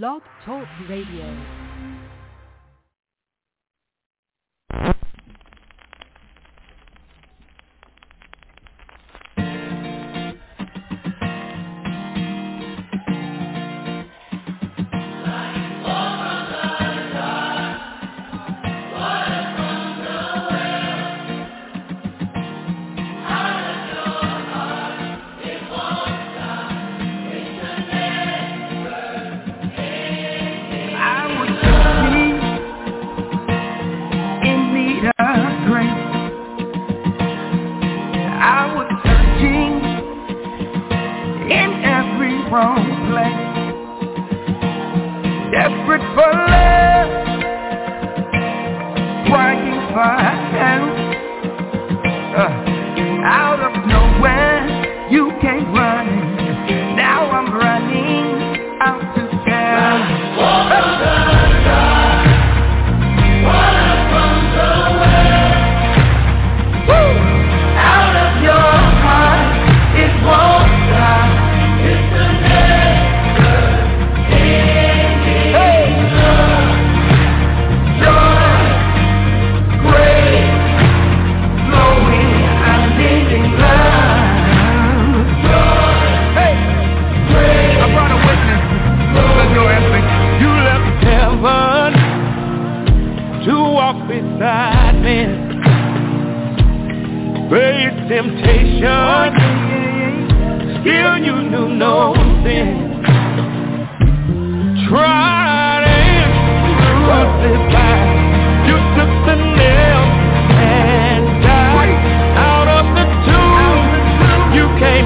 [0.00, 1.61] Blog Talk Radio.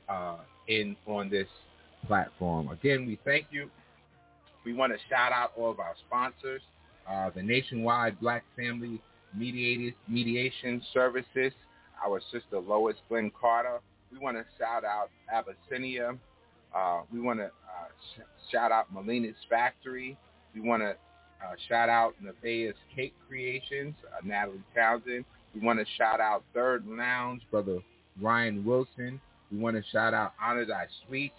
[0.08, 1.48] uh, in on this
[2.06, 2.68] platform.
[2.68, 3.68] Again, we thank you.
[4.64, 6.62] We want to shout out all of our sponsors,
[7.08, 9.00] uh, the Nationwide Black Family
[9.34, 11.52] Mediated, Mediation Services,
[12.04, 13.80] our sister Lois Glenn Carter.
[14.12, 16.16] We want to shout out Abyssinia.
[16.74, 20.16] Uh, we want to uh, sh- shout out Molina's Factory.
[20.54, 25.24] We want to uh, shout out Nevaeh's Cake Creations, uh, Natalie Townsend.
[25.54, 27.80] We want to shout out Third Lounge, Brother
[28.20, 29.20] Ryan Wilson.
[29.50, 31.34] We want to shout out Honor Thy Sweets,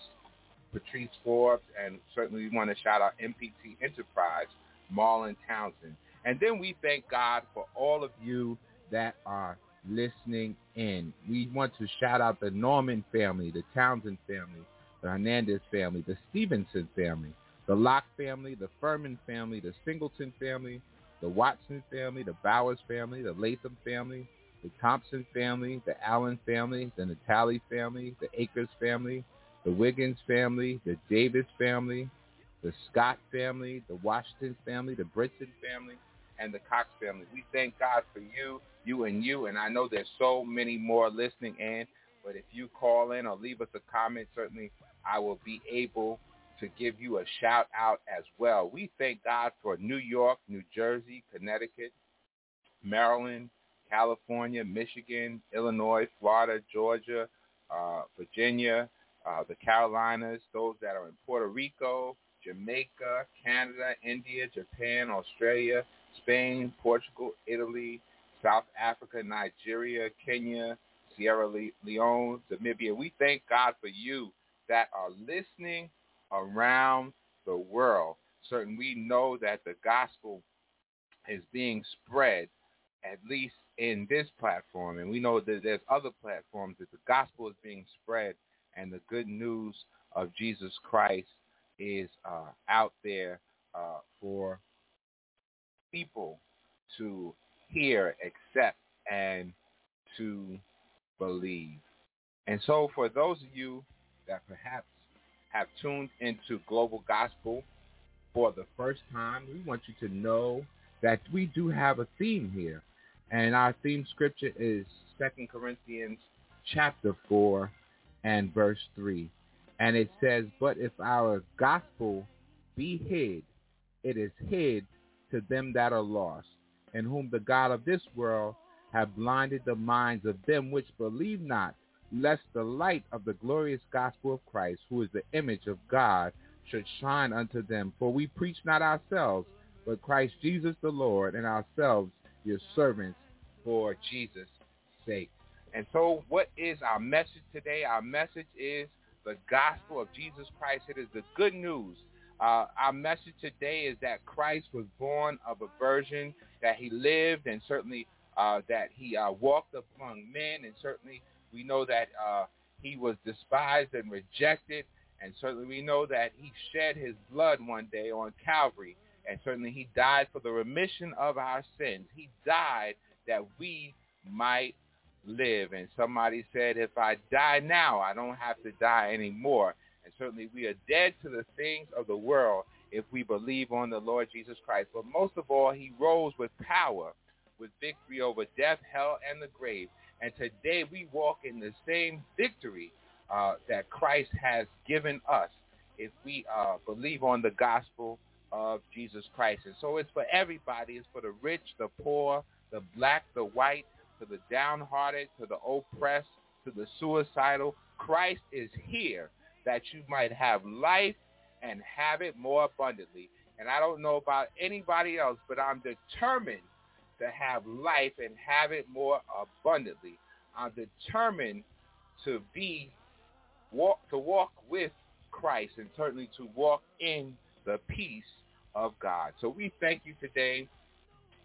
[0.72, 4.48] Patrice Forbes, and certainly we want to shout out MPT Enterprise,
[4.94, 5.96] Marlon Townsend.
[6.26, 8.58] And then we thank God for all of you
[8.92, 9.58] that are
[9.90, 11.14] listening in.
[11.30, 14.66] We want to shout out the Norman family, the Townsend family,
[15.02, 17.34] the Hernandez family, the Stevenson family,
[17.68, 20.82] the Locke family, the Furman family, the Singleton family,
[21.22, 24.26] the Watson family, the Bowers family, the Latham family,
[24.64, 29.24] the Thompson family, the Allen family, the Natali family, the Akers family,
[29.66, 32.10] the Wiggins family, the Davis family,
[32.64, 35.96] the Scott family, the Washington family, the Britson family,
[36.40, 37.26] and the Cox family.
[37.34, 41.10] We thank God for you, you and you, and I know there's so many more
[41.10, 41.86] listening in,
[42.24, 44.72] but if you call in or leave us a comment, certainly
[45.10, 46.20] I will be able
[46.60, 48.70] to give you a shout out as well.
[48.72, 51.94] We thank God for New York, New Jersey, Connecticut,
[52.84, 53.50] Maryland,
[53.90, 57.28] California, Michigan, Illinois, Florida, Georgia,
[57.70, 58.90] uh, Virginia,
[59.26, 65.84] uh, the Carolinas, those that are in Puerto Rico, Jamaica, Canada, India, Japan, Australia,
[66.18, 68.02] Spain, Portugal, Italy,
[68.44, 70.78] South Africa, Nigeria, Kenya,
[71.16, 71.48] Sierra
[71.84, 72.96] Leone, Namibia.
[72.96, 74.32] We thank God for you
[74.70, 75.90] that are listening
[76.32, 77.14] around
[77.46, 78.16] the world.
[78.50, 80.42] Certainly we know that the gospel
[81.28, 82.48] is being spread
[83.04, 85.00] at least in this platform.
[85.00, 88.36] And we know that there's other platforms that the gospel is being spread
[88.76, 89.76] and the good news
[90.16, 91.28] of Jesus Christ
[91.80, 93.40] is uh, out there
[93.76, 94.60] uh, for
[95.92, 96.40] people
[96.98, 97.34] to
[97.70, 98.78] hear, accept,
[99.12, 99.52] and
[100.18, 100.58] to
[101.20, 101.80] believe.
[102.48, 103.84] And so for those of you
[104.28, 104.86] that perhaps
[105.52, 107.64] have tuned into Global Gospel
[108.34, 110.66] for the first time, we want you to know
[111.02, 112.82] that we do have a theme here.
[113.32, 114.86] And our theme scripture is
[115.18, 116.18] Second Corinthians
[116.74, 117.72] chapter 4
[118.24, 119.30] and verse 3.
[119.80, 122.26] And it says, But if our gospel
[122.76, 123.44] be hid,
[124.04, 124.86] it is hid
[125.32, 126.48] to them that are lost,
[126.94, 128.56] in whom the God of this world
[128.94, 131.76] have blinded the minds of them which believe not,
[132.12, 136.32] lest the light of the glorious gospel of Christ, who is the image of God,
[136.70, 137.94] should shine unto them.
[138.00, 139.48] For we preach not ourselves,
[139.86, 142.12] but Christ Jesus the Lord, and ourselves
[142.44, 143.20] your servants
[143.64, 144.48] for Jesus'
[145.06, 145.30] sake.
[145.74, 147.84] And so what is our message today?
[147.84, 148.88] Our message is
[149.26, 150.84] the gospel of Jesus Christ.
[150.88, 151.98] It is the good news.
[152.40, 157.48] Uh, our message today is that Christ was born of a virgin, that he lived,
[157.48, 158.06] and certainly
[158.38, 161.22] uh, that he uh, walked among men, and certainly
[161.54, 162.46] we know that uh,
[162.82, 164.86] he was despised and rejected,
[165.22, 168.96] and certainly we know that he shed his blood one day on Calvary,
[169.28, 172.06] and certainly he died for the remission of our sins.
[172.16, 172.94] He died
[173.28, 173.96] that we
[174.30, 174.76] might
[175.26, 175.74] live.
[175.74, 179.76] And somebody said, if I die now, I don't have to die anymore.
[180.08, 183.90] And certainly we are dead to the things of the world if we believe on
[183.90, 184.88] the Lord Jesus Christ.
[184.94, 187.12] But most of all, he rose with power,
[187.60, 189.90] with victory over death, hell, and the grave.
[190.22, 192.94] And today we walk in the same victory
[193.30, 195.50] uh, that Christ has given us
[195.98, 198.18] if we uh, believe on the gospel
[198.54, 199.64] of Jesus Christ.
[199.66, 200.94] And so it's for everybody.
[200.94, 203.86] It's for the rich, the poor, the black, the white,
[204.22, 206.30] to the downhearted, to the oppressed,
[206.64, 207.76] to the suicidal.
[207.98, 209.32] Christ is here
[209.68, 211.16] that you might have life
[211.62, 213.30] and have it more abundantly.
[213.60, 216.62] And I don't know about anybody else, but I'm determined
[217.20, 219.20] to have life and have it more
[219.62, 220.18] abundantly.
[220.58, 221.64] I'm determined
[222.24, 222.90] to be
[223.74, 224.92] walk to walk with
[225.32, 227.34] Christ and certainly to walk in
[227.66, 228.24] the peace
[228.74, 229.34] of God.
[229.42, 230.70] So we thank you today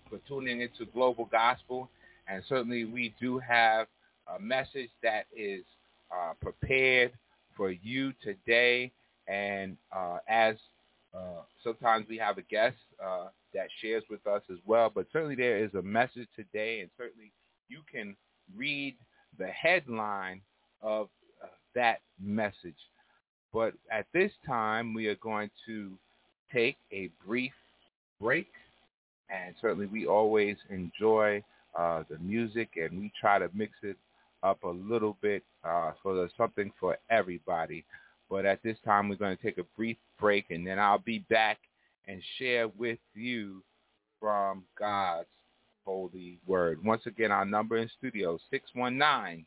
[0.08, 1.90] for tuning into Global Gospel.
[2.28, 3.88] And certainly we do have
[4.32, 5.64] a message that is
[6.12, 7.12] uh, prepared
[7.56, 8.92] for you today.
[9.28, 10.56] And uh, as
[11.14, 15.34] uh, sometimes we have a guest uh, that shares with us as well, but certainly
[15.34, 17.32] there is a message today, and certainly
[17.68, 18.16] you can
[18.56, 18.96] read
[19.38, 20.40] the headline
[20.80, 21.08] of
[21.42, 22.74] uh, that message.
[23.52, 25.92] But at this time, we are going to
[26.52, 27.52] take a brief
[28.20, 28.48] break,
[29.30, 31.42] and certainly we always enjoy
[31.78, 33.96] uh, the music, and we try to mix it
[34.42, 37.84] up a little bit uh, so there's something for everybody.
[38.28, 41.20] But at this time, we're going to take a brief break, and then I'll be
[41.30, 41.58] back
[42.08, 43.62] and share with you
[44.18, 45.28] from God's
[45.84, 46.82] holy word.
[46.84, 48.38] Once again, our number in studio,
[48.74, 49.44] 619-924-0800.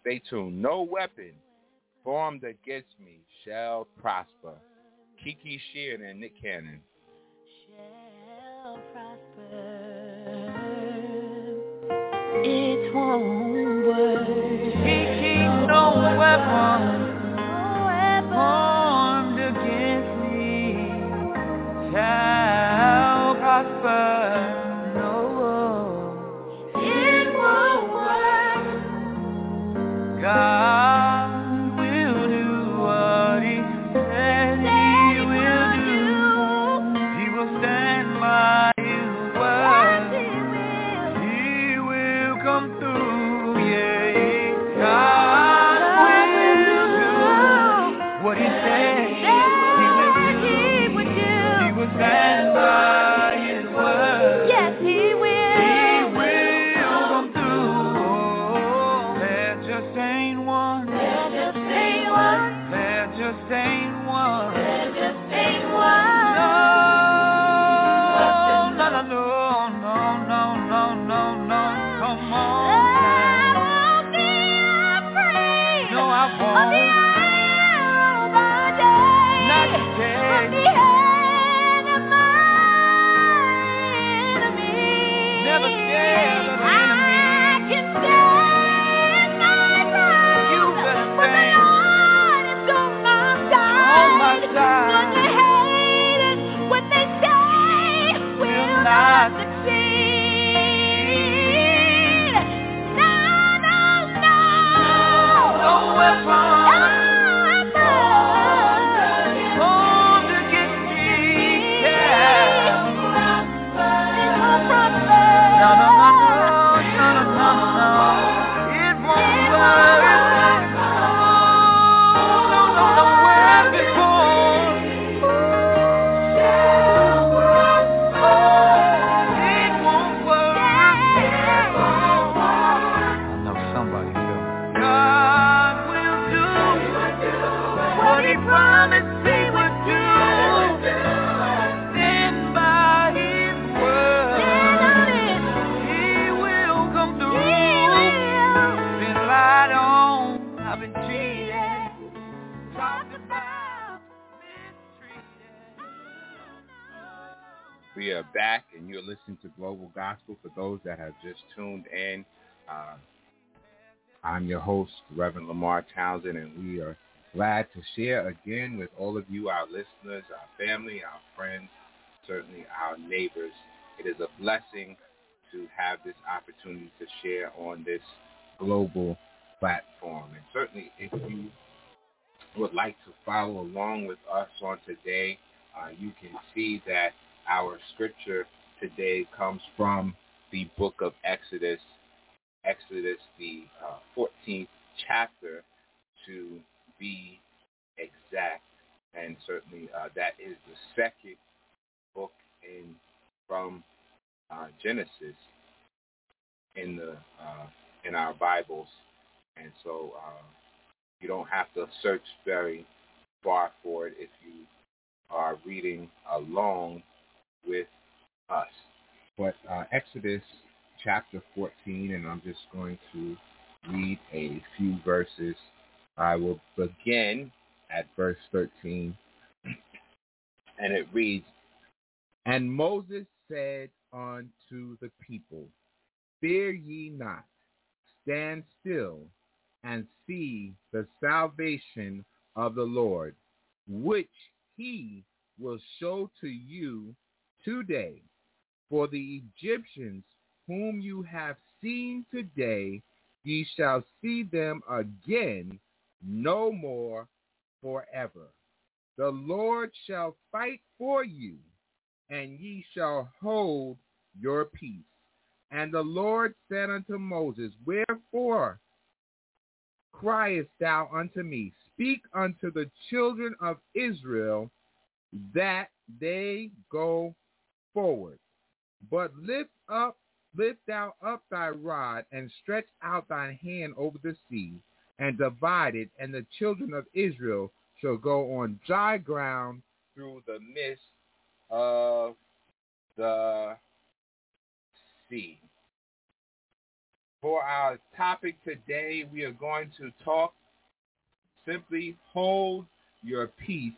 [0.00, 0.60] Stay tuned.
[0.60, 1.32] No weapon
[2.02, 4.54] formed against me shall prosper.
[5.22, 6.80] Kiki Sheehan and Nick Cannon.
[12.44, 14.26] It won't work.
[14.84, 17.07] Seeking no weapon
[159.08, 160.36] listening to Global Gospel.
[160.42, 162.26] For those that have just tuned in,
[162.70, 162.96] uh,
[164.22, 166.94] I'm your host, Reverend Lemarr Townsend, and we are
[167.34, 171.68] glad to share again with all of you, our listeners, our family, our friends,
[172.26, 173.52] certainly our neighbors.
[173.98, 174.94] It is a blessing
[175.52, 178.02] to have this opportunity to share on this
[178.58, 179.16] global
[179.58, 180.28] platform.
[180.34, 181.46] And certainly if you
[182.58, 185.38] would like to follow along with us on today,
[185.74, 187.12] uh, you can see that
[187.48, 188.46] our scripture
[188.80, 190.14] today comes from
[190.52, 191.80] the book of Exodus,
[192.64, 194.68] Exodus, the uh, 14th
[195.06, 195.62] chapter
[196.26, 196.58] to
[196.98, 197.40] be
[197.98, 198.62] exact.
[199.14, 201.36] And certainly uh, that is the second
[202.14, 202.32] book
[202.62, 202.94] in
[203.46, 203.82] from
[204.50, 205.36] uh, Genesis
[206.76, 207.66] in the uh,
[208.04, 208.86] in our Bibles,
[209.56, 210.42] and so uh,
[211.20, 212.86] you don't have to search very
[213.42, 214.64] far for it if you
[215.30, 217.02] are reading along
[217.66, 217.86] with
[218.50, 218.66] us.
[219.36, 220.42] But uh, Exodus
[221.02, 223.36] chapter 14, and I'm just going to
[223.90, 225.54] read a few verses.
[226.16, 227.52] I will begin
[227.96, 229.16] at verse 13,
[229.64, 231.46] and it reads,
[232.46, 235.64] And Moses said unto the people,
[236.40, 237.44] Fear ye not,
[238.22, 239.20] stand still,
[239.84, 242.24] and see the salvation
[242.56, 243.34] of the Lord,
[243.88, 244.28] which
[244.76, 245.24] he
[245.58, 247.14] will show to you
[247.64, 248.22] today.
[248.90, 250.24] For the Egyptians
[250.66, 253.02] whom you have seen today,
[253.44, 255.78] ye shall see them again
[256.22, 257.26] no more
[257.82, 258.48] forever.
[259.16, 261.56] The Lord shall fight for you,
[262.30, 263.96] and ye shall hold
[264.40, 265.04] your peace.
[265.70, 268.80] And the Lord said unto Moses, Wherefore
[270.12, 271.72] criest thou unto me?
[271.92, 274.70] Speak unto the children of Israel
[275.54, 275.88] that
[276.20, 277.34] they go
[277.92, 278.38] forward.
[279.10, 280.16] But lift up,
[280.56, 284.80] lift thou up thy rod and stretch out thine hand over the sea
[285.18, 289.82] and divide it, and the children of Israel shall go on dry ground
[290.14, 291.02] through the midst
[291.70, 292.34] of
[293.16, 293.76] the
[295.28, 295.58] sea.
[297.40, 300.54] For our topic today, we are going to talk
[301.66, 302.86] simply hold
[303.22, 303.92] your peace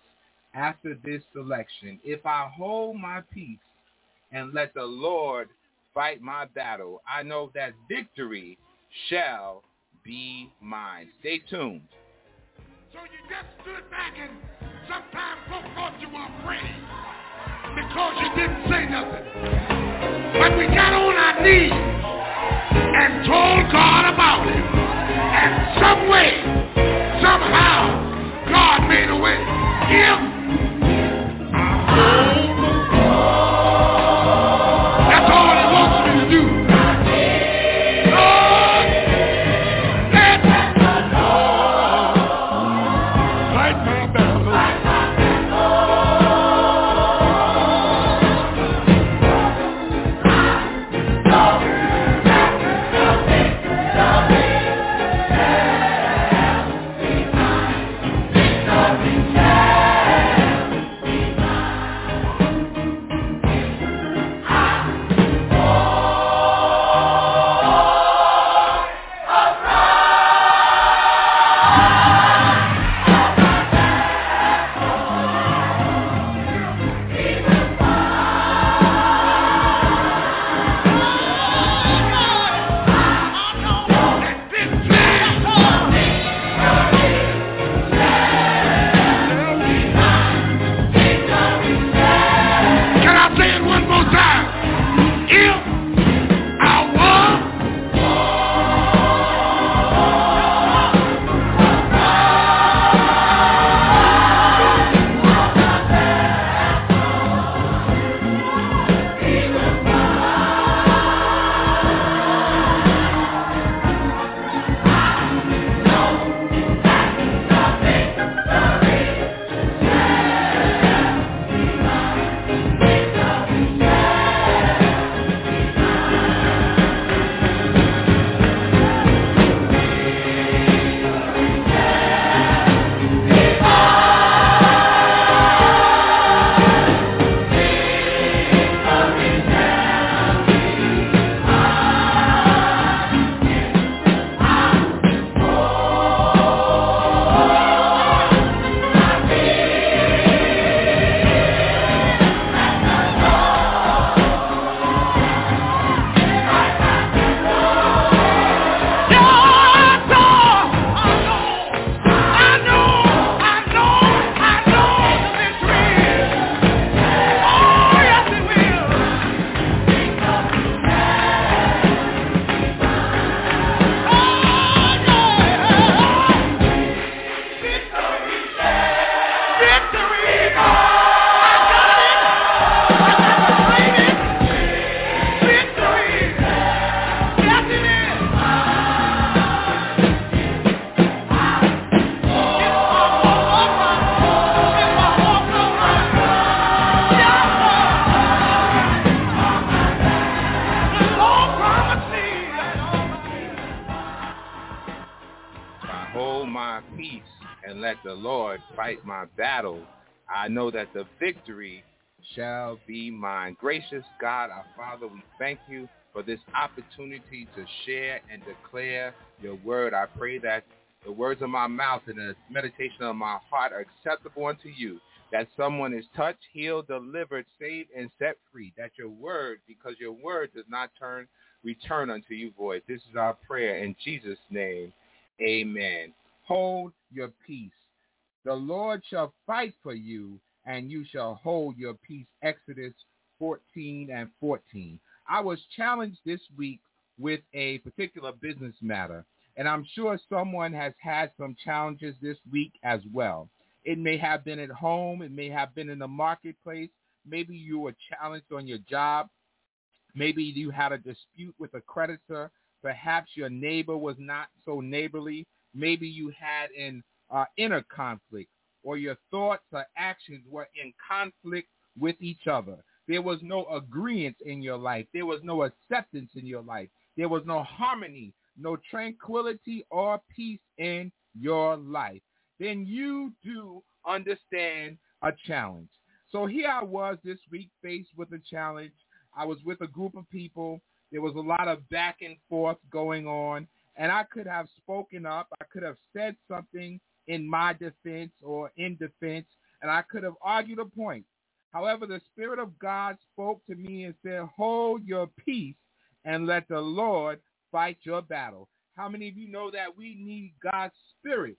[0.54, 2.00] after this election.
[2.04, 3.58] If I hold my peace
[4.32, 5.48] and let the Lord
[5.94, 8.58] fight my battle, I know that victory
[9.08, 9.62] shall
[10.04, 11.08] be mine.
[11.20, 11.88] Stay tuned.
[12.92, 14.30] So you just stood back and
[14.88, 16.74] sometimes folks thought you were afraid
[17.78, 19.24] because you didn't say nothing.
[20.38, 24.64] But we got on our knees and told God about it.
[25.30, 26.30] And some way,
[27.22, 29.38] somehow, God made a way.
[29.38, 30.39] If
[210.40, 211.84] I know that the victory
[212.34, 213.58] shall be mine.
[213.60, 219.56] Gracious God, our Father, we thank you for this opportunity to share and declare your
[219.56, 219.92] word.
[219.92, 220.64] I pray that
[221.04, 224.98] the words of my mouth and the meditation of my heart are acceptable unto you,
[225.30, 230.12] that someone is touched, healed, delivered, saved, and set free, that your word, because your
[230.12, 231.28] word does not turn
[231.62, 232.82] return unto you void.
[232.88, 234.90] This is our prayer in Jesus' name.
[235.42, 236.14] Amen.
[236.46, 237.70] Hold your peace.
[238.44, 242.26] The Lord shall fight for you, and you shall hold your peace.
[242.42, 242.94] Exodus
[243.38, 244.98] 14 and 14.
[245.28, 246.80] I was challenged this week
[247.18, 249.24] with a particular business matter,
[249.56, 253.50] and I'm sure someone has had some challenges this week as well.
[253.84, 255.22] It may have been at home.
[255.22, 256.90] It may have been in the marketplace.
[257.26, 259.28] Maybe you were challenged on your job.
[260.14, 262.50] Maybe you had a dispute with a creditor.
[262.82, 265.46] Perhaps your neighbor was not so neighborly.
[265.74, 268.50] Maybe you had an uh, inner conflict
[268.82, 272.76] or your thoughts or actions were in conflict with each other.
[273.08, 275.06] There was no agreement in your life.
[275.12, 276.88] There was no acceptance in your life.
[277.16, 282.22] There was no harmony, no tranquility or peace in your life.
[282.58, 285.88] Then you do understand a challenge.
[286.30, 288.92] So here I was this week faced with a challenge.
[289.36, 290.80] I was with a group of people.
[291.10, 293.66] There was a lot of back and forth going on.
[293.96, 295.48] And I could have spoken up.
[295.60, 299.46] I could have said something in my defense or in defense,
[299.82, 301.24] and I could have argued a point.
[301.72, 305.76] However, the Spirit of God spoke to me and said, hold your peace
[306.24, 308.68] and let the Lord fight your battle.
[308.96, 311.56] How many of you know that we need God's Spirit?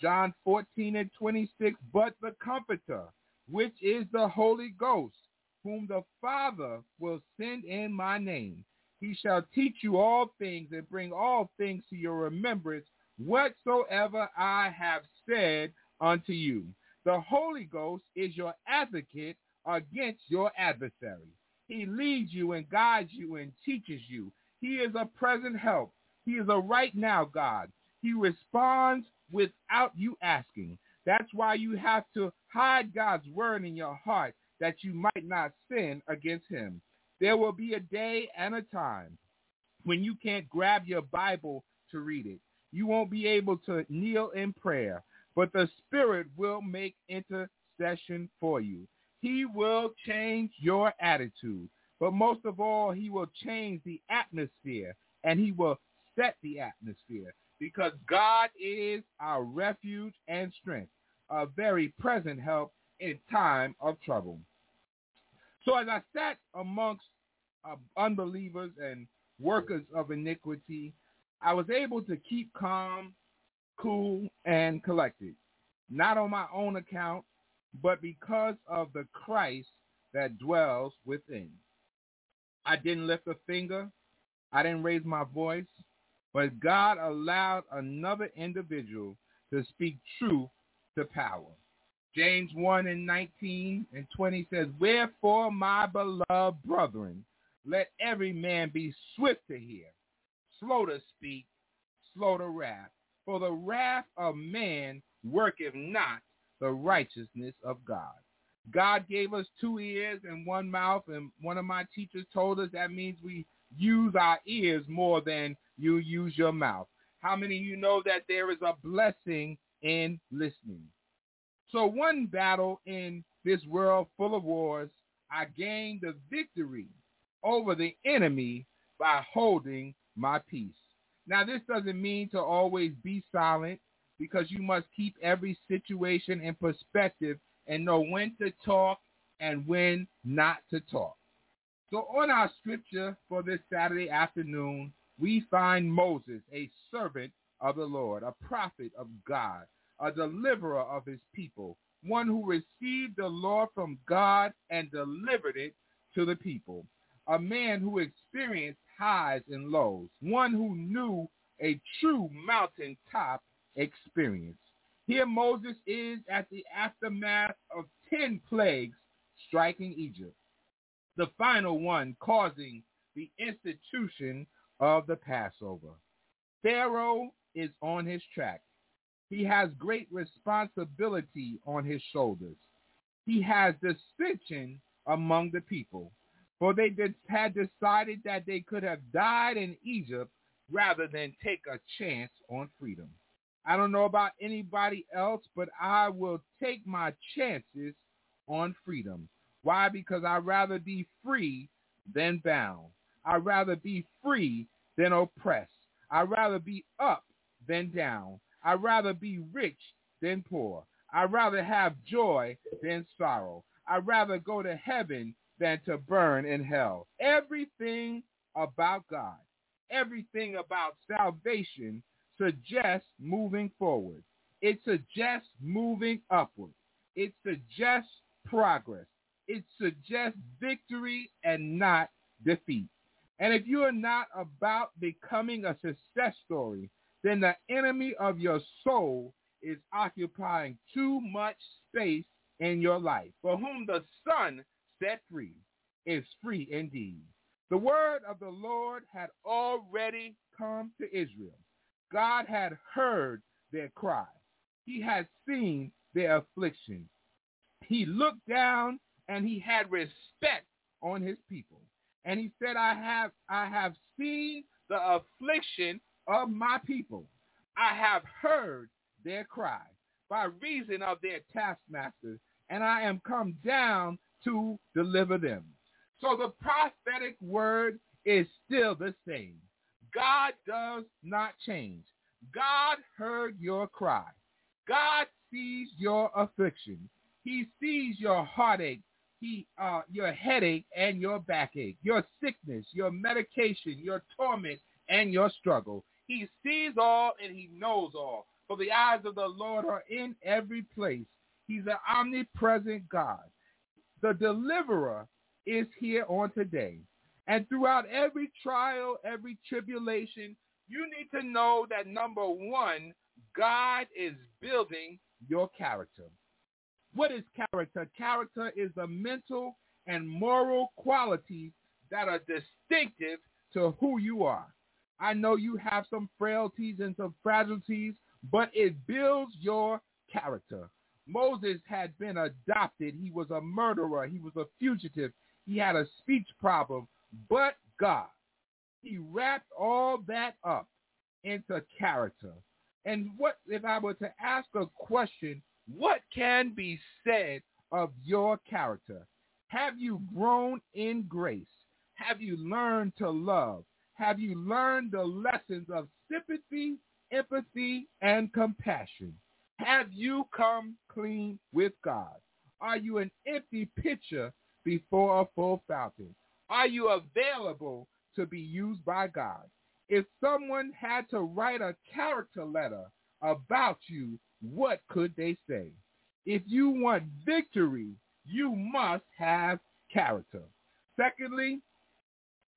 [0.00, 3.04] John 14 and 26, but the Comforter,
[3.48, 5.16] which is the Holy Ghost,
[5.62, 8.64] whom the Father will send in my name.
[9.00, 12.86] He shall teach you all things and bring all things to your remembrance
[13.18, 16.66] whatsoever I have said unto you.
[17.04, 21.34] The Holy Ghost is your advocate against your adversary.
[21.68, 24.32] He leads you and guides you and teaches you.
[24.60, 25.92] He is a present help.
[26.24, 27.70] He is a right now God.
[28.00, 30.78] He responds without you asking.
[31.06, 35.52] That's why you have to hide God's word in your heart that you might not
[35.68, 36.80] sin against him.
[37.20, 39.18] There will be a day and a time
[39.84, 42.40] when you can't grab your Bible to read it.
[42.72, 45.02] You won't be able to kneel in prayer,
[45.36, 48.86] but the Spirit will make intercession for you.
[49.20, 51.68] He will change your attitude,
[52.00, 55.78] but most of all, he will change the atmosphere and he will
[56.16, 60.90] set the atmosphere because God is our refuge and strength,
[61.30, 64.40] a very present help in time of trouble.
[65.64, 67.04] So as I sat amongst
[67.64, 69.06] uh, unbelievers and
[69.40, 70.92] workers of iniquity,
[71.44, 73.14] I was able to keep calm,
[73.78, 75.34] cool, and collected,
[75.90, 77.24] not on my own account,
[77.82, 79.68] but because of the Christ
[80.14, 81.50] that dwells within.
[82.64, 83.88] I didn't lift a finger.
[84.52, 85.64] I didn't raise my voice,
[86.34, 89.16] but God allowed another individual
[89.52, 90.48] to speak truth
[90.96, 91.50] to power.
[92.14, 97.24] James 1 and 19 and 20 says, Wherefore, my beloved brethren,
[97.66, 99.86] let every man be swift to hear,
[100.62, 101.46] slow to speak,
[102.14, 102.90] slow to wrath.
[103.24, 106.20] For the wrath of man worketh not
[106.60, 108.14] the righteousness of God.
[108.70, 112.68] God gave us two ears and one mouth, and one of my teachers told us
[112.72, 113.44] that means we
[113.76, 116.86] use our ears more than you use your mouth.
[117.20, 120.84] How many of you know that there is a blessing in listening?
[121.70, 124.90] So one battle in this world full of wars,
[125.30, 126.88] I gained the victory
[127.42, 128.66] over the enemy
[128.98, 130.74] by holding my peace.
[131.26, 133.80] Now, this doesn't mean to always be silent
[134.18, 138.98] because you must keep every situation in perspective and know when to talk
[139.40, 141.16] and when not to talk.
[141.90, 147.84] So on our scripture for this Saturday afternoon, we find Moses, a servant of the
[147.84, 149.64] Lord, a prophet of God,
[150.00, 155.74] a deliverer of his people, one who received the law from God and delivered it
[156.14, 156.86] to the people,
[157.28, 161.28] a man who experienced highs and lows, one who knew
[161.60, 163.42] a true mountaintop
[163.76, 164.58] experience.
[165.06, 168.96] Here Moses is at the aftermath of 10 plagues
[169.48, 170.36] striking Egypt,
[171.16, 172.82] the final one causing
[173.14, 174.46] the institution
[174.80, 175.94] of the Passover.
[176.62, 178.62] Pharaoh is on his track.
[179.28, 182.56] He has great responsibility on his shoulders.
[183.26, 186.12] He has dissension among the people,
[186.62, 186.94] for they
[187.28, 190.30] had decided that they could have died in Egypt
[190.70, 193.08] rather than take a chance on freedom.
[193.66, 197.96] I don't know about anybody else, but I will take my chances
[198.46, 199.28] on freedom.
[199.62, 199.88] Why?
[199.88, 201.68] Because I'd rather be free
[202.14, 202.92] than bound.
[203.24, 205.72] I'd rather be free than oppressed.
[206.12, 207.24] I'd rather be up
[207.66, 208.38] than down.
[208.62, 209.80] I'd rather be rich
[210.20, 210.84] than poor.
[211.12, 213.64] I'd rather have joy than sorrow.
[213.88, 217.06] I'd rather go to heaven than to burn in hell.
[217.20, 218.22] Everything
[218.56, 219.38] about God,
[219.90, 222.02] everything about salvation
[222.38, 224.22] suggests moving forward.
[224.60, 226.72] It suggests moving upward.
[227.16, 228.10] It suggests
[228.44, 229.06] progress.
[229.48, 232.10] It suggests victory and not
[232.44, 232.88] defeat.
[233.38, 236.90] And if you are not about becoming a success story,
[237.24, 241.56] then the enemy of your soul is occupying too much
[241.88, 242.24] space
[242.60, 243.30] in your life.
[243.42, 244.64] For whom the Son
[245.02, 245.54] set free
[246.06, 247.22] is free indeed.
[247.70, 251.58] The word of the Lord had already come to Israel.
[252.12, 254.26] God had heard their cry.
[254.84, 257.08] He had seen their affliction.
[257.86, 260.66] He looked down and he had respect
[261.02, 261.80] on his people.
[262.24, 267.24] And he said, I have, I have seen the affliction of my people.
[267.76, 268.90] I have heard
[269.24, 269.80] their cry
[270.28, 272.38] by reason of their taskmasters,
[272.68, 275.64] and I am come down to deliver them.
[276.20, 279.56] So the prophetic word is still the same.
[280.14, 282.04] God does not change.
[282.54, 284.24] God heard your cry.
[284.88, 287.08] God sees your affliction.
[287.44, 289.02] He sees your heartache,
[289.40, 294.78] he, uh, your headache, and your backache, your sickness, your medication, your torment,
[295.08, 296.04] and your struggle.
[296.26, 298.46] He sees all and he knows all.
[298.68, 301.26] For the eyes of the Lord are in every place.
[301.66, 303.40] He's an omnipresent God.
[304.22, 305.26] The deliverer
[305.66, 306.98] is here on today.
[307.48, 310.56] And throughout every trial, every tribulation,
[310.88, 313.12] you need to know that number one,
[313.56, 316.24] God is building your character.
[317.14, 318.08] What is character?
[318.16, 321.72] Character is the mental and moral qualities
[322.10, 323.38] that are distinctive
[323.74, 324.66] to who you are.
[325.20, 328.14] I know you have some frailties and some fragilities,
[328.50, 330.00] but it builds your
[330.32, 330.88] character.
[331.26, 333.14] Moses had been adopted.
[333.14, 334.26] He was a murderer.
[334.26, 335.32] He was a fugitive.
[335.66, 337.06] He had a speech problem,
[337.48, 338.26] but God,
[339.02, 340.88] he wrapped all that up
[341.44, 342.52] into character.
[343.04, 348.58] And what if I were to ask a question, what can be said of your
[348.68, 349.26] character?
[349.68, 351.66] Have you grown in grace?
[352.14, 353.84] Have you learned to love?
[354.14, 356.96] Have you learned the lessons of sympathy,
[357.32, 359.34] empathy, and compassion?
[359.84, 362.36] Have you come clean with God?
[362.80, 364.52] Are you an empty pitcher
[364.84, 366.34] before a full fountain?
[366.70, 369.64] Are you available to be used by God?
[370.08, 373.04] If someone had to write a character letter
[373.42, 375.88] about you, what could they say?
[376.46, 378.10] If you want victory,
[378.44, 379.78] you must have
[380.12, 380.62] character.
[381.16, 381.80] Secondly,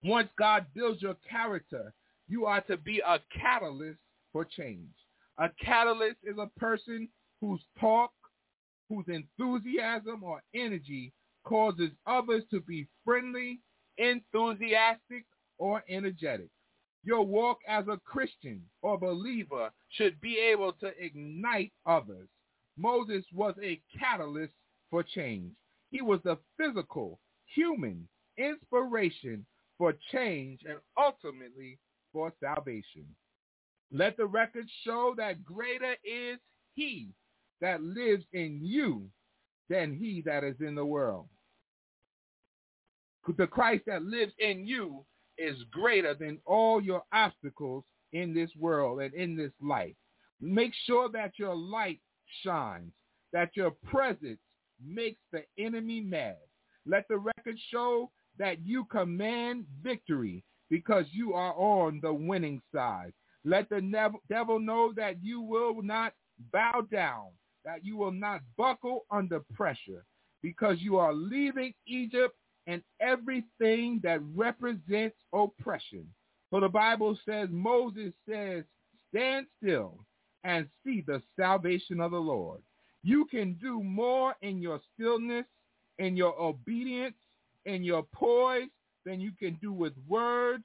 [0.04, 1.94] once God builds your character,
[2.28, 4.00] you are to be a catalyst
[4.32, 4.94] for change.
[5.38, 7.10] A catalyst is a person
[7.42, 8.12] whose talk,
[8.90, 11.12] whose enthusiasm or energy
[11.44, 13.60] causes others to be friendly,
[13.98, 15.26] enthusiastic,
[15.58, 16.50] or energetic.
[17.04, 22.28] Your walk as a Christian or believer should be able to ignite others.
[22.78, 24.54] Moses was a catalyst
[24.90, 25.52] for change.
[25.92, 27.20] He was the physical,
[27.54, 29.46] human inspiration
[29.78, 31.78] for change and ultimately
[32.12, 33.06] for salvation.
[33.92, 36.40] Let the record show that greater is
[36.74, 37.10] he
[37.62, 39.10] that lives in you
[39.70, 41.28] than he that is in the world.
[43.38, 45.04] The Christ that lives in you
[45.38, 49.96] is greater than all your obstacles in this world and in this life.
[50.40, 52.00] Make sure that your light
[52.44, 52.92] shines,
[53.34, 54.40] that your presence
[54.84, 56.38] makes the enemy mad.
[56.86, 63.14] Let the record show that you command victory because you are on the winning side.
[63.46, 66.14] Let the devil know that you will not
[66.52, 67.28] bow down,
[67.64, 70.04] that you will not buckle under pressure
[70.42, 72.36] because you are leaving Egypt
[72.68, 76.08] and everything that represents oppression.
[76.50, 78.64] For the Bible says, Moses says,
[79.10, 80.00] stand still
[80.44, 82.62] and see the salvation of the Lord.
[83.04, 85.46] You can do more in your stillness,
[86.00, 87.16] in your obedience,
[87.66, 88.70] in your poise
[89.06, 90.64] than you can do with words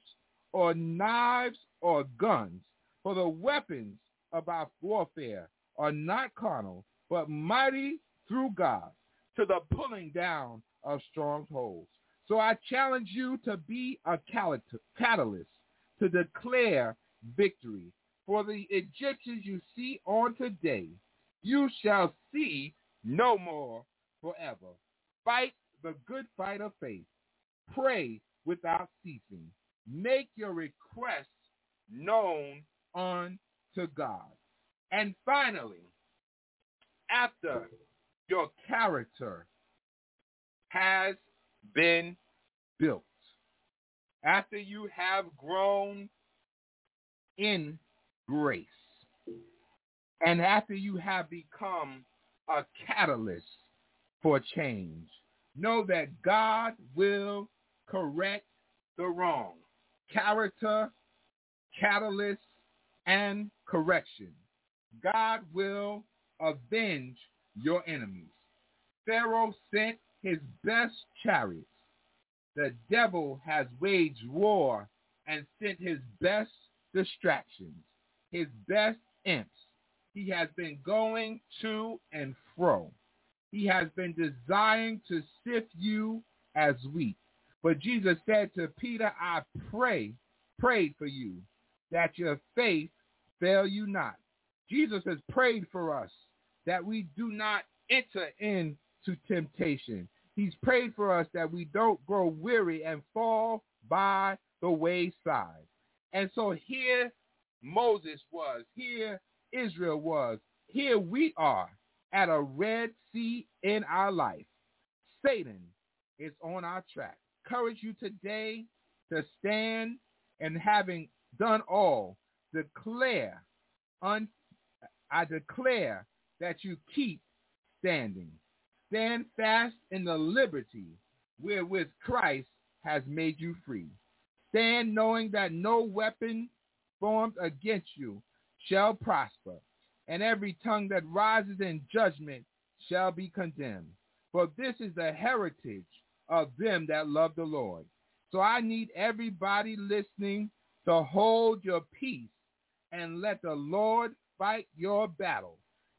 [0.53, 2.61] or knives or guns.
[3.03, 3.97] For the weapons
[4.31, 8.91] of our warfare are not carnal, but mighty through God
[9.35, 11.89] to the pulling down of strongholds.
[12.27, 15.47] So I challenge you to be a catalyst,
[15.99, 16.95] to declare
[17.35, 17.91] victory.
[18.25, 20.89] For the Egyptians you see on today,
[21.41, 23.83] you shall see no more
[24.21, 24.75] forever.
[25.25, 27.05] Fight the good fight of faith.
[27.73, 29.51] Pray without ceasing.
[29.91, 31.27] Make your requests
[31.91, 32.61] known
[32.95, 34.31] unto God.
[34.91, 35.91] And finally,
[37.09, 37.69] after
[38.27, 39.47] your character
[40.69, 41.15] has
[41.73, 42.15] been
[42.79, 43.03] built,
[44.23, 46.09] after you have grown
[47.37, 47.79] in
[48.27, 48.67] grace,
[50.25, 52.05] and after you have become
[52.47, 53.45] a catalyst
[54.21, 55.09] for change,
[55.55, 57.49] know that God will
[57.87, 58.45] correct
[58.97, 59.55] the wrong.
[60.13, 60.91] Character,
[61.79, 62.41] catalyst,
[63.05, 64.31] and correction.
[65.03, 66.03] God will
[66.39, 67.17] avenge
[67.55, 68.29] your enemies.
[69.05, 71.65] Pharaoh sent his best chariots.
[72.55, 74.87] The devil has waged war
[75.27, 76.51] and sent his best
[76.93, 77.75] distractions,
[78.31, 79.49] his best imps.
[80.13, 82.91] He has been going to and fro.
[83.51, 86.21] He has been desiring to sift you
[86.55, 87.15] as wheat.
[87.63, 90.13] But Jesus said to Peter, I pray,
[90.59, 91.35] prayed for you,
[91.91, 92.89] that your faith
[93.39, 94.15] fail you not.
[94.69, 96.11] Jesus has prayed for us
[96.65, 100.07] that we do not enter into temptation.
[100.35, 105.65] He's prayed for us that we don't grow weary and fall by the wayside.
[106.13, 107.11] And so here
[107.61, 109.19] Moses was, here
[109.51, 111.69] Israel was, here we are
[112.13, 114.45] at a Red Sea in our life.
[115.25, 115.59] Satan
[116.19, 117.17] is on our track.
[117.45, 118.65] Encourage you today
[119.11, 119.97] to stand
[120.39, 122.17] and having done all,
[122.53, 123.43] declare,
[124.01, 124.27] un,
[125.11, 126.05] I declare
[126.39, 127.21] that you keep
[127.79, 128.31] standing.
[128.89, 130.87] Stand fast in the liberty
[131.41, 132.47] wherewith Christ
[132.83, 133.89] has made you free.
[134.49, 136.49] Stand knowing that no weapon
[136.99, 138.21] formed against you
[138.67, 139.55] shall prosper,
[140.07, 142.43] and every tongue that rises in judgment
[142.89, 143.89] shall be condemned.
[144.31, 145.85] For this is the heritage
[146.29, 147.85] of them that love the Lord.
[148.31, 150.49] So I need everybody listening
[150.87, 152.29] to hold your peace
[152.91, 155.57] and let the Lord fight your battle.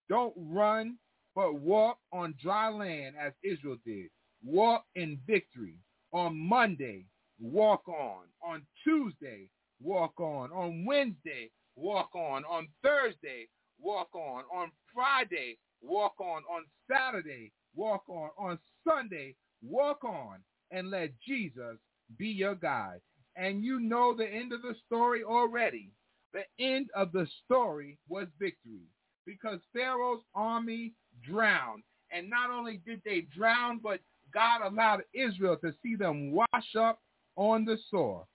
[0.09, 0.99] Don't run,
[1.35, 4.09] but walk on dry land as Israel did.
[4.45, 5.77] Walk in victory.
[6.13, 7.07] On Monday,
[7.41, 8.25] walk on.
[8.45, 9.49] On Tuesday,
[9.81, 10.51] walk on.
[10.53, 12.45] On Wednesday, walk on.
[12.45, 13.49] On Thursday,
[13.81, 14.45] walk on.
[14.55, 16.43] On Friday, walk on.
[16.51, 18.31] On Saturday, walk on.
[18.39, 20.39] On Sunday, walk on.
[20.71, 21.79] And let Jesus
[22.19, 23.01] be your guide.
[23.37, 25.91] And you know the end of the story already.
[26.33, 28.89] The end of the story was victory
[29.27, 30.93] because Pharaoh's army
[31.23, 31.83] drowned.
[32.11, 34.01] And not only did they drown, but
[34.33, 37.01] God allowed Israel to see them wash up
[37.37, 38.27] on the shore,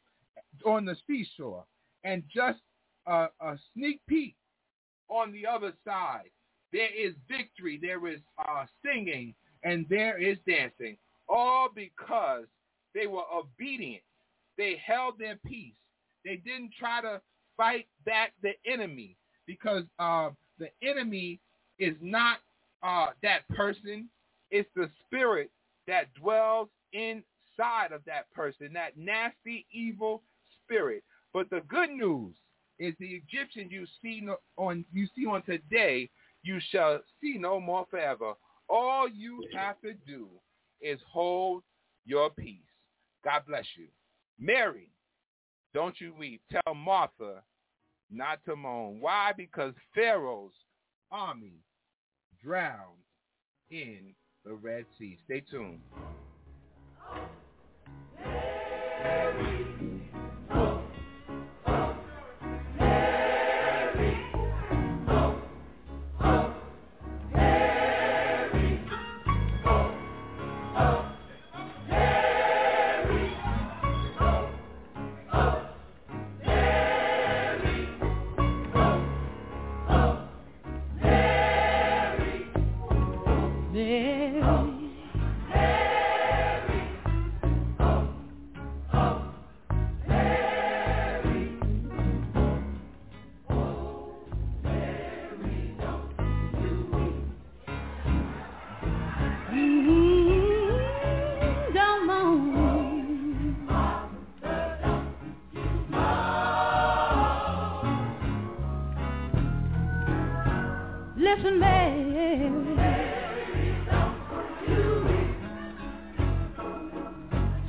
[0.65, 1.63] on the seashore.
[2.03, 2.59] And just
[3.05, 4.36] a, a sneak peek
[5.09, 6.30] on the other side,
[6.74, 10.97] there is victory, there is uh, singing, and there is dancing,
[11.30, 12.45] all because
[12.93, 14.03] they were obedient.
[14.58, 15.76] They held their peace.
[16.26, 17.22] They didn't try to
[17.55, 20.30] fight back the enemy because uh,
[20.60, 21.39] the enemy
[21.80, 22.39] is not
[22.84, 24.10] uh, that person.
[24.51, 25.51] It's the spirit
[25.88, 30.22] that dwells inside of that person, that nasty, evil
[30.64, 31.03] spirit.
[31.34, 32.36] But the good news
[32.80, 34.28] is the Egyptians you see
[34.58, 36.10] on you see on today,
[36.43, 38.34] you shall see no more forever.
[38.70, 40.28] All you have to do
[40.82, 41.64] is hold
[42.05, 42.62] your peace.
[43.24, 43.88] God bless you.
[44.39, 44.89] Mary,
[45.73, 46.41] don't you weep.
[46.51, 47.43] Tell Martha
[48.11, 48.99] not to moan.
[48.99, 49.31] Why?
[49.35, 50.53] Because Pharaoh's
[51.11, 51.59] army
[52.43, 52.97] drowned
[53.69, 54.13] in
[54.45, 55.17] the Red Sea.
[55.25, 55.79] Stay tuned.
[59.38, 59.86] gonna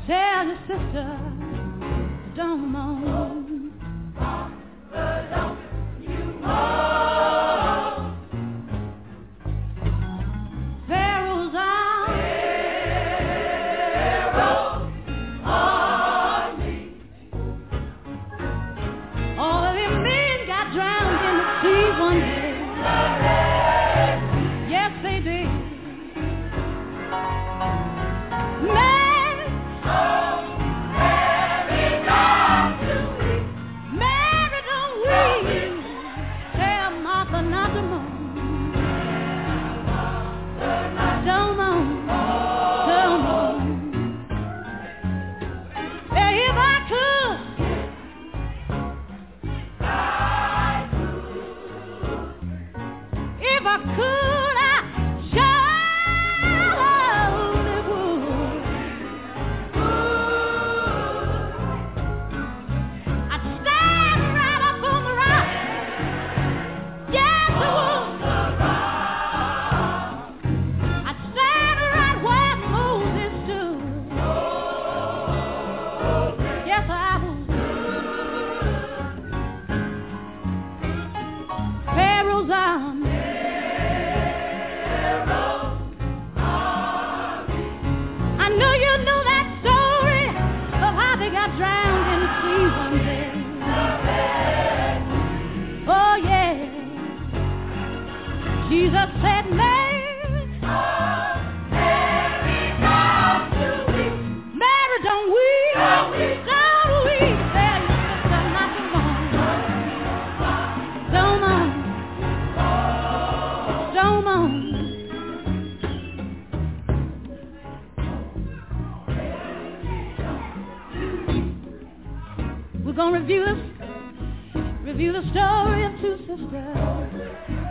[0.08, 1.20] Tell your sister,
[2.34, 3.47] don't moan.
[123.28, 123.44] Review
[124.82, 127.67] review the story of two sisters.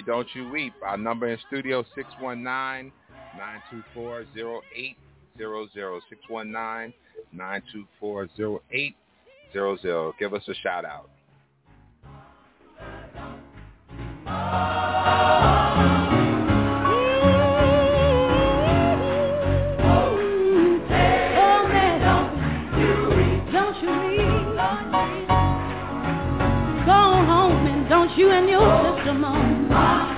[0.00, 0.72] Don't you weep.
[0.82, 1.84] Our number in studio
[2.20, 2.92] 619-924-0800.
[7.34, 10.12] 619-924-0800.
[10.18, 11.08] Give us a shout out.
[28.16, 30.15] You and your sister moan.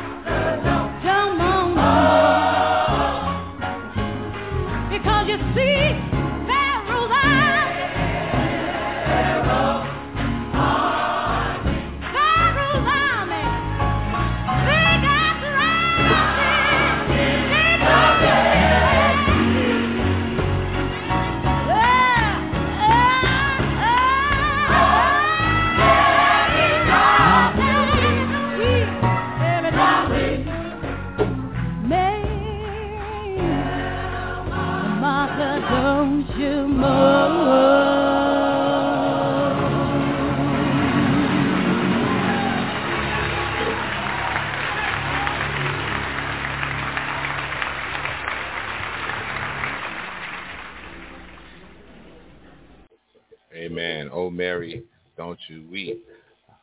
[55.49, 56.01] Don't.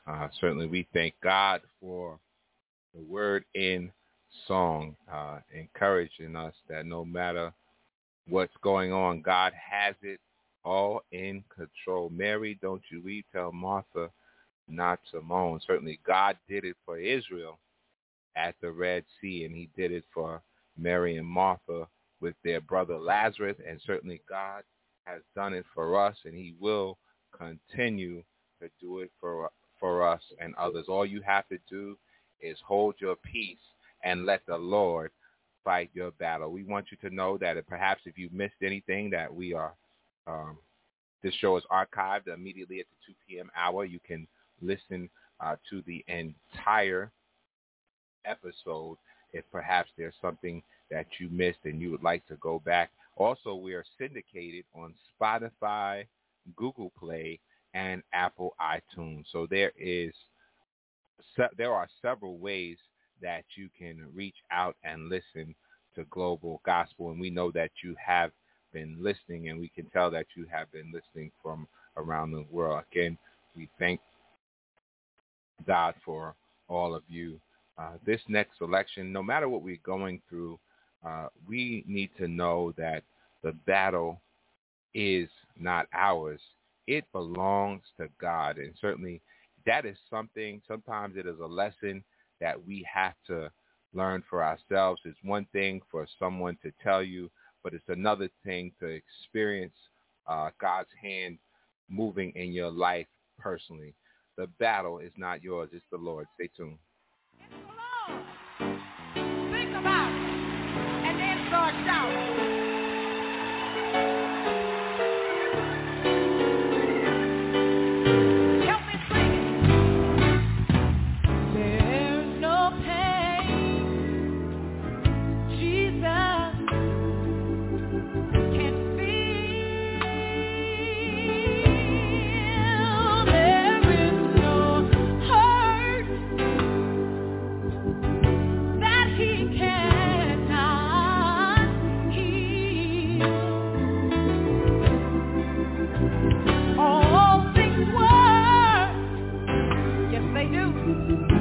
[0.08, 2.20] Uh, certainly we thank God for
[2.94, 3.92] the word in
[4.48, 7.54] song, uh, encouraging us that no matter
[8.28, 10.20] what's going on, God has it
[10.64, 12.10] all in control.
[12.10, 13.26] Mary, don't you weep.
[13.32, 14.10] Tell Martha
[14.68, 15.60] not to moan.
[15.66, 17.60] Certainly God did it for Israel
[18.36, 20.42] at the Red Sea, and he did it for
[20.78, 21.88] Mary and Martha
[22.20, 24.64] with their brother Lazarus, and certainly God
[25.06, 26.98] has done it for us, and he will
[27.38, 28.24] continue
[28.62, 29.50] to do it for
[29.80, 30.86] for us and others.
[30.88, 31.98] All you have to do
[32.42, 33.58] is hold your peace
[34.04, 35.12] and let the Lord
[35.64, 36.52] fight your battle.
[36.52, 39.74] We want you to know that if perhaps if you missed anything that we are,
[40.28, 40.58] um,
[41.24, 43.50] this show is archived immediately at the 2 p.m.
[43.58, 43.84] hour.
[43.84, 44.28] You can
[44.62, 47.12] listen uh, to the entire
[48.26, 48.98] episode
[49.34, 52.92] if perhaps there's something that you missed and you would like to go back.
[53.18, 56.06] Also, we are syndicated on Spotify,
[56.56, 57.40] Google Play,
[57.76, 59.26] and Apple iTunes.
[59.32, 60.14] So there is
[61.58, 62.78] there are several ways
[63.22, 65.54] that you can reach out and listen
[65.96, 68.32] to Global Gospel, and we know that you have
[68.72, 71.68] been listening, and we can tell that you have been listening from
[71.98, 72.84] around the world.
[72.92, 73.18] Again,
[73.56, 74.00] we thank
[75.68, 76.36] God for
[76.70, 77.40] all of you.
[77.78, 80.58] Uh, this next election, no matter what we're going through,
[81.06, 83.04] uh, we need to know that
[83.44, 84.22] the battle
[84.94, 85.28] is
[85.60, 86.40] not ours.
[86.88, 88.58] It belongs to God.
[88.58, 89.22] And certainly
[89.66, 92.04] that is something, sometimes it is a lesson
[92.42, 93.50] that we have to
[93.94, 95.02] learn for ourselves.
[95.06, 97.30] It's one thing for someone to tell you,
[97.64, 99.76] but it's another thing to experience
[100.28, 101.38] uh, God's hand
[101.90, 103.08] moving in your life
[103.40, 103.94] personally.
[104.38, 106.28] The battle is not yours, it's the Lord.
[106.36, 106.78] Stay tuned.
[150.86, 151.35] Thank you.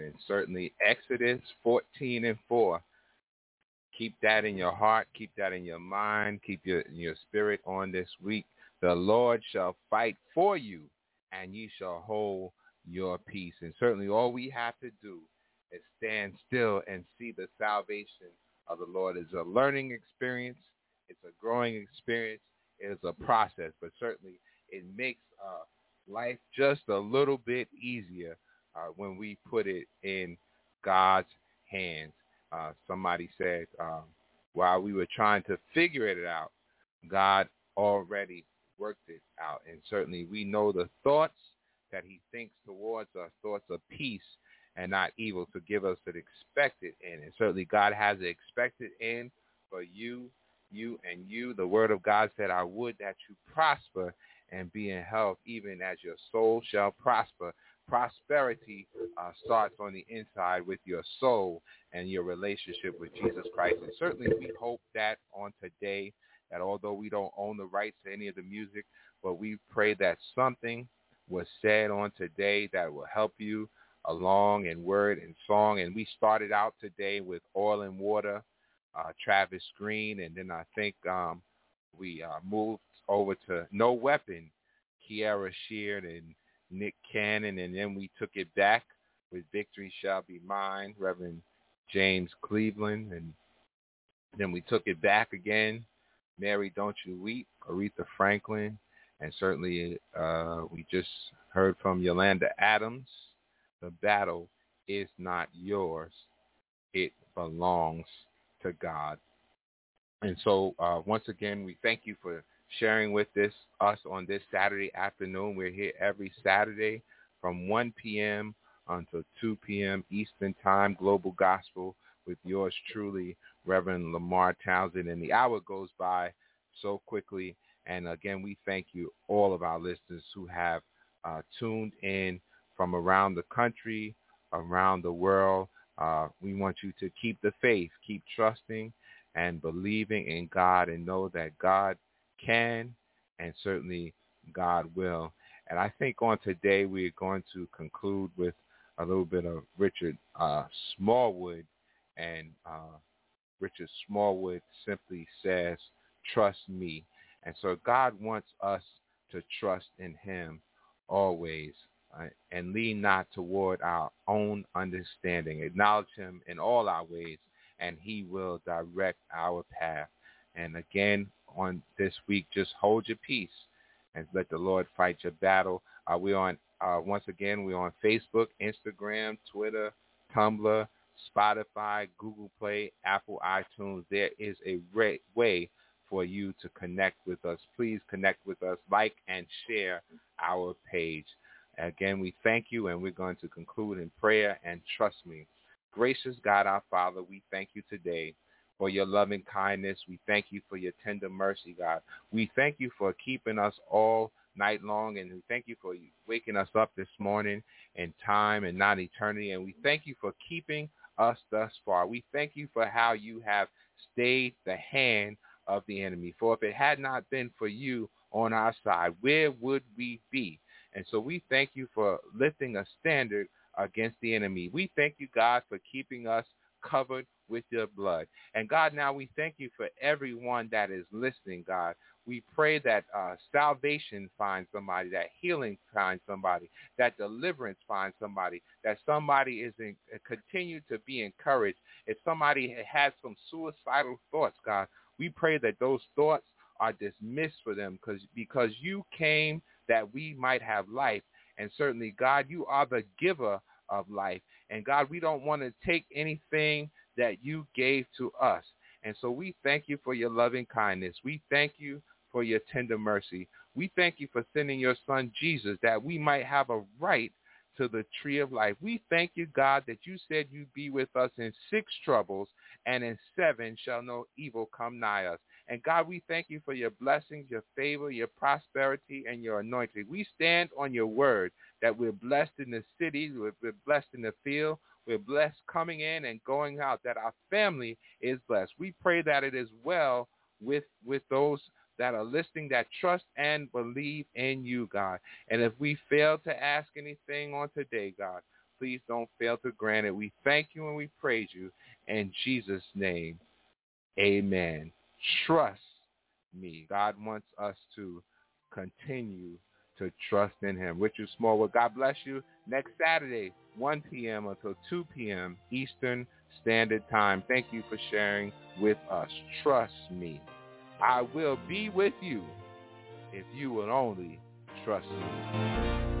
[0.00, 2.82] And certainly Exodus 14 and 4.
[3.96, 5.08] Keep that in your heart.
[5.16, 6.40] Keep that in your mind.
[6.46, 8.46] Keep your, your spirit on this week.
[8.80, 10.82] The Lord shall fight for you,
[11.32, 12.52] and ye shall hold
[12.88, 13.54] your peace.
[13.60, 15.18] And certainly all we have to do
[15.70, 18.28] is stand still and see the salvation
[18.68, 19.16] of the Lord.
[19.16, 20.58] It's a learning experience.
[21.08, 22.42] It's a growing experience.
[22.78, 24.40] It is a process, but certainly
[24.70, 25.64] it makes uh,
[26.10, 28.36] life just a little bit easier
[28.76, 30.36] uh, when we put it in
[30.84, 31.28] God's
[31.70, 32.12] hands.
[32.52, 34.02] Uh, somebody said um,
[34.54, 36.50] while we were trying to figure it out,
[37.08, 38.44] God already
[38.78, 39.62] worked it out.
[39.70, 41.34] And certainly we know the thoughts
[41.92, 44.20] that he thinks towards us, thoughts of peace
[44.76, 47.22] and not evil to give us an expected end.
[47.22, 49.30] And certainly God has an expected end
[49.68, 50.28] for you,
[50.72, 51.54] you, and you.
[51.54, 54.14] The word of God said, I would that you prosper
[54.52, 57.52] and be in health, even as your soul shall prosper.
[57.90, 58.86] Prosperity
[59.18, 61.60] uh, starts on the inside with your soul
[61.92, 63.76] and your relationship with Jesus Christ.
[63.82, 66.12] And certainly we hope that on today,
[66.52, 68.84] that although we don't own the rights to any of the music,
[69.24, 70.86] but we pray that something
[71.28, 73.68] was said on today that will help you
[74.06, 75.80] along in word and song.
[75.80, 78.42] And we started out today with Oil and Water,
[78.96, 81.42] uh, Travis Green, and then I think um,
[81.98, 84.48] we uh, moved over to No Weapon,
[85.08, 86.34] Kierra Sheard and
[86.70, 88.84] Nick Cannon, and then we took it back
[89.32, 91.40] with Victory Shall Be Mine, Reverend
[91.92, 93.32] James Cleveland, and
[94.38, 95.84] then we took it back again,
[96.38, 98.78] Mary Don't You Weep, Aretha Franklin,
[99.20, 101.08] and certainly uh, we just
[101.52, 103.08] heard from Yolanda Adams,
[103.82, 104.48] The Battle
[104.88, 106.12] is Not Yours,
[106.94, 108.06] It Belongs
[108.62, 109.18] to God.
[110.22, 112.44] And so uh, once again, we thank you for
[112.78, 115.56] sharing with this us on this Saturday afternoon.
[115.56, 117.02] We're here every Saturday
[117.40, 118.54] from 1 p.m.
[118.88, 120.04] until 2 p.m.
[120.10, 121.96] Eastern Time, Global Gospel
[122.26, 125.08] with yours truly, Reverend Lemarr Townsend.
[125.08, 126.32] And the hour goes by
[126.80, 127.56] so quickly.
[127.86, 130.82] And again, we thank you, all of our listeners who have
[131.24, 132.40] uh, tuned in
[132.76, 134.14] from around the country,
[134.52, 135.68] around the world.
[135.98, 138.92] Uh, we want you to keep the faith, keep trusting
[139.34, 141.96] and believing in God and know that God
[142.44, 142.94] can
[143.38, 144.14] and certainly
[144.52, 145.32] God will.
[145.68, 148.54] And I think on today we're going to conclude with
[148.98, 150.64] a little bit of Richard uh,
[150.96, 151.64] Smallwood.
[152.16, 152.98] And uh,
[153.60, 155.78] Richard Smallwood simply says,
[156.34, 157.04] trust me.
[157.44, 158.82] And so God wants us
[159.32, 160.60] to trust in him
[161.08, 161.72] always
[162.18, 165.60] uh, and lean not toward our own understanding.
[165.60, 167.38] Acknowledge him in all our ways
[167.78, 170.08] and he will direct our path.
[170.54, 173.48] And again, on this week, just hold your peace
[174.14, 175.82] and let the Lord fight your battle.
[176.06, 179.92] Uh, we're on, uh, once again, we're on Facebook, Instagram, Twitter,
[180.34, 180.86] Tumblr,
[181.36, 184.04] Spotify, Google Play, Apple iTunes.
[184.10, 184.78] There is a
[185.34, 185.68] way
[186.08, 187.58] for you to connect with us.
[187.76, 190.02] Please connect with us, like and share
[190.42, 191.26] our page.
[191.78, 195.46] Again, we thank you, and we're going to conclude in prayer, and trust me.
[195.92, 198.34] Gracious God, our Father, we thank you today
[198.80, 199.98] for your loving kindness.
[200.08, 202.00] We thank you for your tender mercy, God.
[202.32, 205.94] We thank you for keeping us all night long, and we thank you for
[206.26, 207.62] waking us up this morning
[207.96, 209.52] in time and not eternity.
[209.52, 212.06] And we thank you for keeping us thus far.
[212.06, 213.68] We thank you for how you have
[214.14, 216.34] stayed the hand of the enemy.
[216.40, 220.58] For if it had not been for you on our side, where would we be?
[220.94, 224.70] And so we thank you for lifting a standard against the enemy.
[224.72, 226.46] We thank you, God, for keeping us
[226.88, 228.26] covered with your blood.
[228.54, 231.94] And God, now we thank you for everyone that is listening, God.
[232.26, 238.62] We pray that uh, salvation finds somebody, that healing finds somebody, that deliverance finds somebody,
[238.84, 241.78] that somebody is in, uh, continue to be encouraged.
[242.06, 244.86] If somebody has some suicidal thoughts, God,
[245.18, 246.46] we pray that those thoughts
[246.78, 251.22] are dismissed for them because because you came that we might have life.
[251.58, 253.60] And certainly, God, you are the giver
[253.90, 254.40] of life.
[254.70, 258.64] And God, we don't want to take anything that you gave to us.
[259.02, 261.16] And so we thank you for your loving kindness.
[261.24, 262.00] We thank you
[262.30, 263.48] for your tender mercy.
[263.74, 267.32] We thank you for sending your son Jesus that we might have a right
[267.76, 268.76] to the tree of life.
[268.80, 272.48] We thank you, God, that you said you'd be with us in six troubles,
[272.86, 275.38] and in seven shall no evil come nigh us.
[275.70, 280.04] And God, we thank you for your blessings, your favor, your prosperity, and your anointing.
[280.10, 283.52] We stand on your word that we're blessed in the city, we're
[283.86, 288.40] blessed in the field, we're blessed coming in and going out, that our family is
[288.48, 288.72] blessed.
[288.80, 290.28] We pray that it is well
[290.60, 291.60] with, with those
[292.00, 295.20] that are listening that trust and believe in you, God.
[295.50, 298.40] And if we fail to ask anything on today, God,
[298.80, 300.10] please don't fail to grant it.
[300.10, 301.70] We thank you and we praise you.
[302.08, 303.38] In Jesus' name,
[304.18, 304.90] amen.
[305.46, 305.80] Trust
[306.58, 306.86] me.
[306.88, 308.22] God wants us to
[308.72, 309.58] continue
[309.98, 310.98] to trust in him.
[311.00, 312.42] Richard Smallwood, God bless you.
[312.66, 314.46] Next Saturday, 1 p.m.
[314.46, 315.56] until 2 p.m.
[315.70, 316.26] Eastern
[316.62, 317.42] Standard Time.
[317.48, 319.28] Thank you for sharing with us.
[319.62, 320.40] Trust me.
[321.02, 322.42] I will be with you
[323.32, 324.38] if you will only
[324.84, 326.20] trust me.